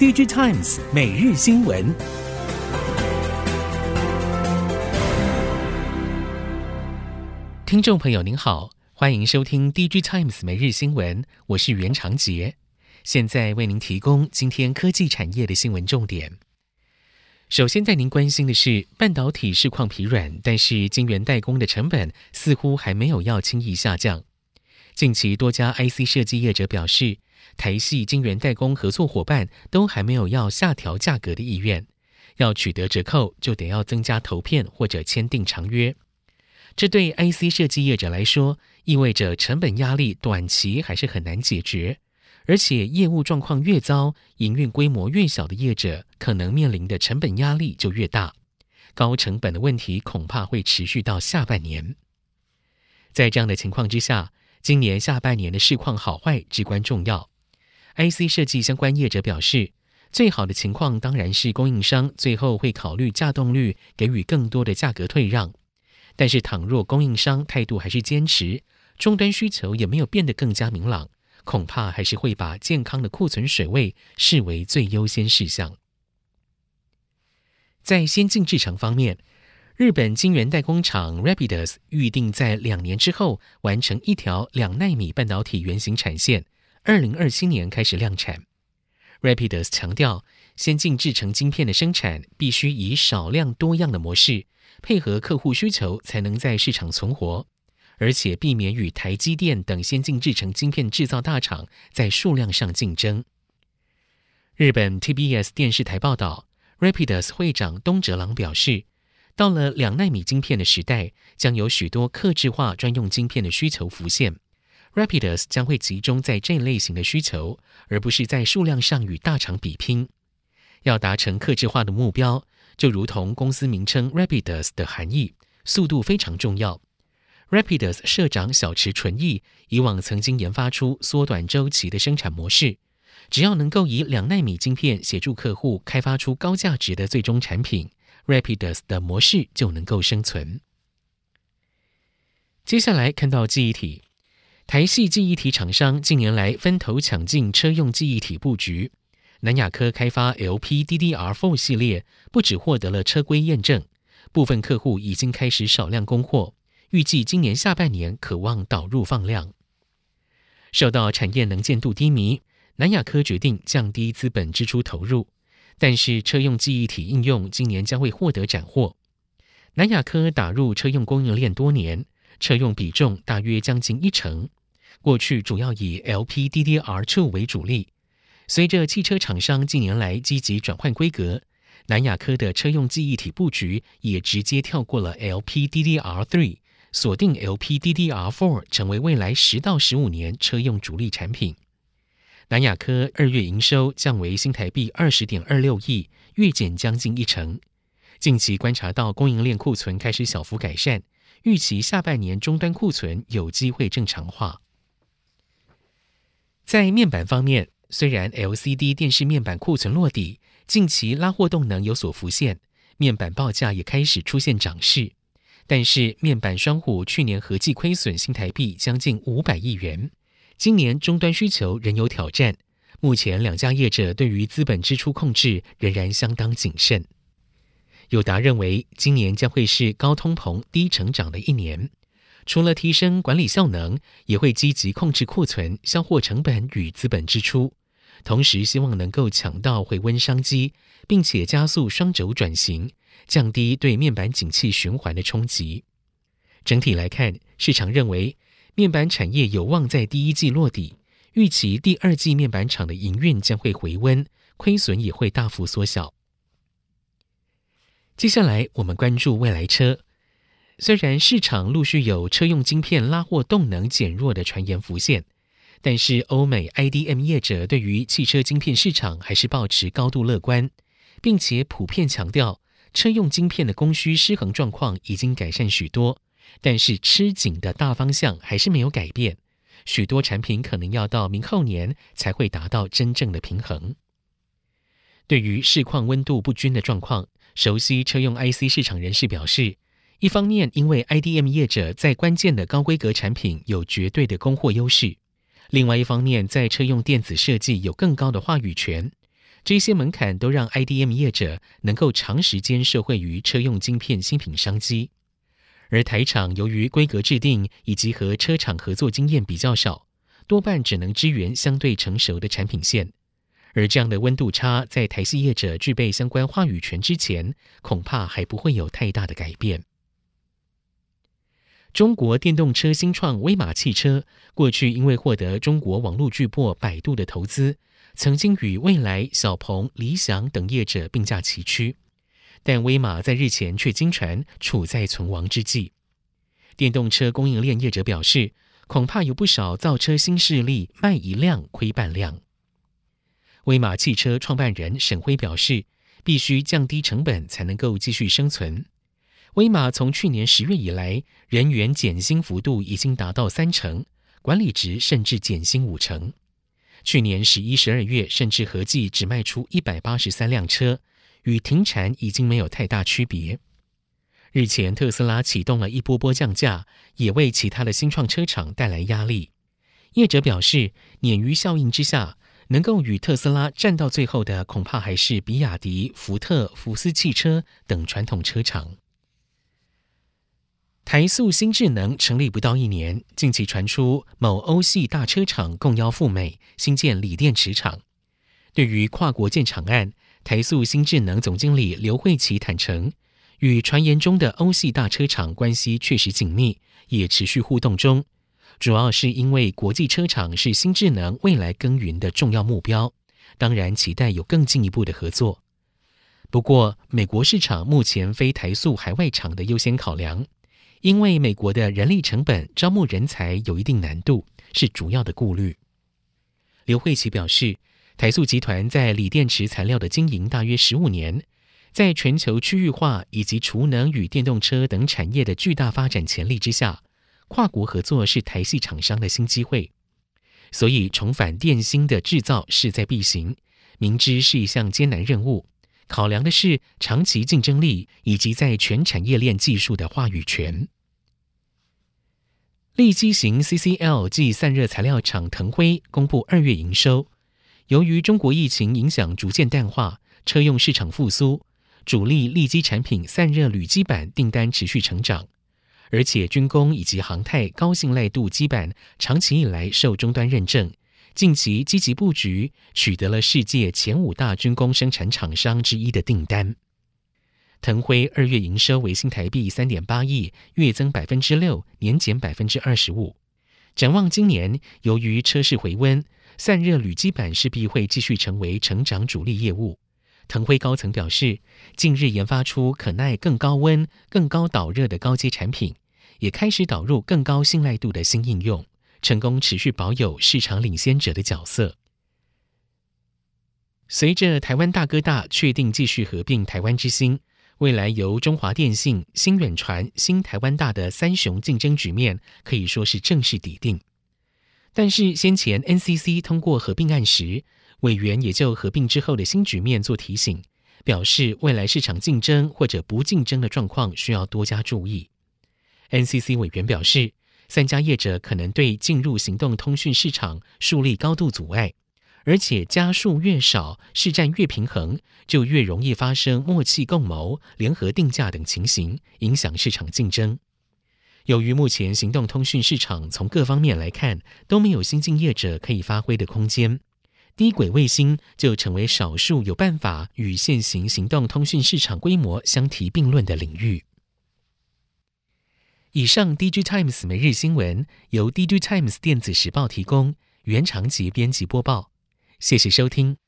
[0.00, 1.94] DigiTimes 每日新闻，
[7.66, 12.54] 听众朋友您好，欢迎收听 DigiTimes 每日新闻，我是袁长杰，
[13.04, 16.38] 现在为您提供今天科技产业的新闻重点。
[17.50, 24.24] 首先带您关心的是，半导体市况疲软，但是晶圆代工的成本似乎还没有要轻易下降。
[24.94, 27.18] 近期多家 IC 设计业者表示，
[27.56, 31.86] 台系晶圆代工合作伙伴都还没有要下调价格的意愿，
[32.36, 35.94] 要取得折扣就得要增加投片或者签订长约。
[36.76, 41.98] 这对 IC 设计业者来说，意味着成本压力短期还是很难解决，
[42.46, 48.34] 而且业务状况越糟，营运规模越小的业者可能面临的成本压力就越大，
[48.94, 51.96] 高成本的问题恐怕会持续到下半年。
[53.12, 57.29] 在这样的情况之下，今年下半年的市况好坏至关重要。
[58.00, 59.72] IC 设计相关业者表示，
[60.10, 65.52] 最好的情况当然是供应商最后会考虑价动率，给予更多的价格退让。
[66.16, 68.62] 但是，倘若供应商态度还是坚持，
[68.96, 71.10] 终端需求也没有变得更加明朗，
[71.44, 75.76] 恐怕还是会把健康的库存水位视为最优先事项。
[77.82, 79.18] 在先进制程方面，
[79.76, 86.46] 日本晶圆代工厂 Rapidus 预定在两年之后完成一条两纳米半导体原型产线。
[86.82, 88.46] 二零二七年开始量产。
[89.20, 90.24] Rapidus 强调，
[90.56, 94.46] 先进制程晶片的生产必须以少量多样的模式，
[94.80, 97.46] 配合客户需求，才能在市场存活，
[97.98, 103.24] 而且避免与台积电等先进制程晶片制造大厂在数量上竞争。
[104.56, 106.46] 日本 TBS 电视台报道
[106.78, 108.84] ，Rapidus 会长东哲郎表示，
[109.36, 114.36] 到了两纳米晶片的时代，将有许多客制化专用晶片的需求浮现。
[114.94, 120.08] Rapidus 将会集中在这类型的需求，而不是在数量上与大厂比拼。
[120.82, 122.44] 要达成客制化的目标，
[122.76, 125.34] 就如同公司名称 Rapidus 的含义，
[125.64, 126.80] 速度非常重要。
[127.50, 132.78] Rapidus 社长小池纯一以往曾经研发出缩短周期的生产模式，
[133.28, 137.90] 只要能够以两纳米晶片协助客户开发出高价值的最终产品
[138.26, 140.60] ，Rapidus 的模式就能够生存。
[142.64, 144.02] 接下来看到记忆体。
[144.70, 148.92] 台系记忆体厂商近年来分头抢进车用记忆体布局，
[149.40, 153.84] 南亚科开发 LPDDR4 系列不只获得了车规验证，
[154.30, 156.54] 部分客户已经开始少量供货，
[156.90, 159.52] 预计今年下半年可望导入放量。
[160.70, 162.40] 受到产业能见度低迷，
[162.76, 165.26] 南亚科决定降低资本支出投入，
[165.80, 168.94] 但是车用记忆体应用今年将会获得斩获。
[169.74, 172.04] 南亚科打入车用供应链多年，
[172.38, 174.48] 车用比重大约将近一成。
[175.02, 177.88] 过去主要以 LPDDR2 为主力，
[178.46, 181.40] 随着汽车厂商近年来积极转换规格，
[181.86, 186.58] 南亚科的车用记忆体布局也直接跳过了 LPDDR3，
[186.92, 191.56] 锁定 LPDDR4 成为未来十到十五年车用主力产品。
[192.48, 197.58] 南亚科二月营收降为新台币二十点二六亿，月减将近一成。
[198.18, 201.02] 近期观察到供应链库存开始小幅改善，
[201.44, 204.60] 预期下半年终端库存有机会正常化。
[206.70, 210.38] 在面板方面，虽然 LCD 电视面板库存落底，
[210.68, 212.60] 近期拉货动能有所浮现，
[212.96, 215.10] 面板报价也开始出现涨势，
[215.66, 220.12] 但是面板双虎去年合计亏损新台币将近五百亿元，
[220.56, 222.54] 今年终端需求仍有挑战。
[223.00, 227.04] 目前两家业者对于资本支出控制仍然相当谨慎。
[228.10, 231.90] 友达认为，今年将会是高通膨、低成长的一年。
[232.46, 237.72] 除了提升管理效能，也会积极控制库存、销货成本与资本支出，
[238.24, 240.72] 同时希望能够抢到回温商机，
[241.06, 242.90] 并且加速双轴转型，
[243.26, 245.84] 降低对面板景气循环的冲击。
[246.64, 248.36] 整体来看，市场认为
[248.74, 250.96] 面板产业有望在第一季落底，
[251.34, 254.26] 预期第二季面板厂的营运将会回温，
[254.56, 256.12] 亏损也会大幅缩小。
[258.16, 260.00] 接下来，我们关注未来车。
[260.82, 265.24] 虽然市场陆续有车用晶片拉货动能减弱的传言浮现，
[265.82, 270.70] 但是欧美 IDM 业者对于汽车晶片市场还是保持高度乐观，
[271.20, 272.62] 并且普遍强调
[272.94, 276.22] 车用晶片的供需失衡状况已经改善许多，
[276.62, 279.36] 但是吃紧的大方向还是没有改变，
[279.84, 283.96] 许多产品可能要到明后年才会达到真正的平衡。
[285.26, 289.76] 对于市况温度不均的状况，熟悉车用 IC 市场人士表示。
[290.20, 295.16] 一方面，因为 IDM 业者在关键的高规格产品有绝对的供货优势；
[295.70, 299.10] 另外一方面，在车用电子设计有更高的话语权。
[299.64, 305.08] 这些门槛都让 IDM 业者能够长时间受惠于车用晶片新品商机。
[305.88, 310.06] 而台厂由于规格制定以及和车厂合作经验比较少，
[310.46, 313.10] 多半只能支援相对成熟的产品线。
[313.72, 319.82] 而这样的温度差，在台系业者具备相关话语权之前，恐怕还不会有太大的改变。
[321.92, 327.76] 中国电动车新创威马汽车，过去因为获得中国网络巨擘百度的投资，
[328.14, 331.96] 曾经与蔚来、小鹏、理想等业者并驾齐驱。
[332.62, 335.92] 但威马在日前却惊传处在存亡之际。
[336.76, 338.52] 电动车供应链业者表示，
[338.86, 342.40] 恐怕有不少造车新势力卖一辆亏半辆。
[343.64, 345.84] 威马汽车创办人沈辉表示，
[346.22, 348.86] 必须降低成本才能够继续生存。
[349.54, 354.04] 威马从去年十月以来，人员减薪幅度已经达到三成，
[354.42, 356.32] 管理职甚至减薪五成。
[357.02, 361.00] 去年十一、十二月，甚至合计只卖出一百八十三辆车，
[361.44, 363.58] 与停产已经没有太大区别。
[364.52, 366.86] 日前，特斯拉启动了一波波降价，
[367.16, 369.50] 也为其他的新创车厂带来压力。
[370.14, 370.92] 业者表示，
[371.22, 372.36] 鲶鱼效应之下，
[372.68, 378.96] 能够与特斯拉战到最后的，恐怕还是比亚迪、福特、福斯汽车等传统车厂。
[381.10, 387.98] 台塑新智能成立不到一年，近期传出某欧系大车厂共邀赴美新建锂电池厂。
[388.72, 390.12] 对于跨国建厂案，
[390.44, 393.10] 台塑新智能总经理刘慧琪坦承，
[393.58, 396.78] 与传言中的欧系大车厂关系确实紧密，
[397.08, 398.24] 也持续互动中。
[398.78, 403.12] 主要是因为国际车厂是新智能未来耕耘的重要目标，
[403.58, 405.60] 当然期待有更进一步的合作。
[406.52, 410.46] 不过，美国市场目前非台塑海外厂的优先考量。
[411.00, 414.44] 因为美国的人力成本、招募人才有一定难度，
[414.74, 415.76] 是主要的顾虑。
[416.84, 417.76] 刘慧琪表示，
[418.18, 421.42] 台塑集团在锂电池材料的经营大约十五年，
[421.92, 427.02] 在全球区域化以及储能与电动车等产业的巨大发展潜力之下，
[427.48, 429.90] 跨国合作是台系厂商的新机会，
[430.70, 433.56] 所以重返电芯的制造势在必行。
[433.98, 435.66] 明知是一项艰难任务。
[436.10, 440.88] 考量的是长期竞争力以及在全产业链技术的话语权。
[442.96, 447.28] 利基型 CCL 即散热材料厂腾辉公布二月营收，
[447.86, 451.64] 由于中国疫情影响逐渐淡化，车用市场复苏，
[452.04, 455.46] 主力利基产品散热铝基板订单持续成长，
[456.10, 460.92] 而且军工以及航太高信赖度基板长期以来受终端认证。
[461.34, 466.76] 近期积极布局，取得了世界前五大军工生产厂商之一的订单。
[467.80, 473.36] 腾辉二月营收为新台币三点八亿，月增百分之六，年减百分之二十五。
[473.94, 476.22] 展望今年，由于车市回温，
[476.58, 479.98] 散热铝基板势必会继续成为成长主力业务。
[480.46, 481.60] 腾辉高层表示，
[481.96, 485.94] 近日研发出可耐更高温、更高导热的高阶产品，
[486.40, 488.84] 也开始导入更高信赖度的新应用。
[489.22, 491.96] 成功持续保有市场领先者的角色。
[494.08, 497.38] 随着台湾大哥大确定继续合并台湾之星，
[497.78, 504.00] 未来由中华电信、新远传、新台湾大的三雄竞争局面可以说是正式底定。
[504.92, 507.62] 但是先前 NCC 通过合并案时，
[508.00, 510.60] 委员也就合并之后的新局面做提醒，
[511.04, 515.30] 表示未来市场竞争或者不竞争的状况需要多加注意。
[516.10, 517.32] NCC 委员表示。
[517.70, 521.92] 三家业者可能对进入行动通讯市场树立高度阻碍，
[522.44, 530.58] 而且家数越少，市占越平衡，就越容易发生默契共谋、联合定价等情形，影响市场竞争。
[531.44, 536.98] 由于目前行动通讯市场从各方面来看都没有新进业者可以发挥的空间，
[537.54, 544.02] 低轨卫星就成为少数有办法与现行行动通讯市场规模相提并论的领域。
[546.12, 552.10] 以上，DG Times 每日新闻由 DG Times 电子时报提供，原长节编辑播报，
[552.58, 553.40] 谢谢收听。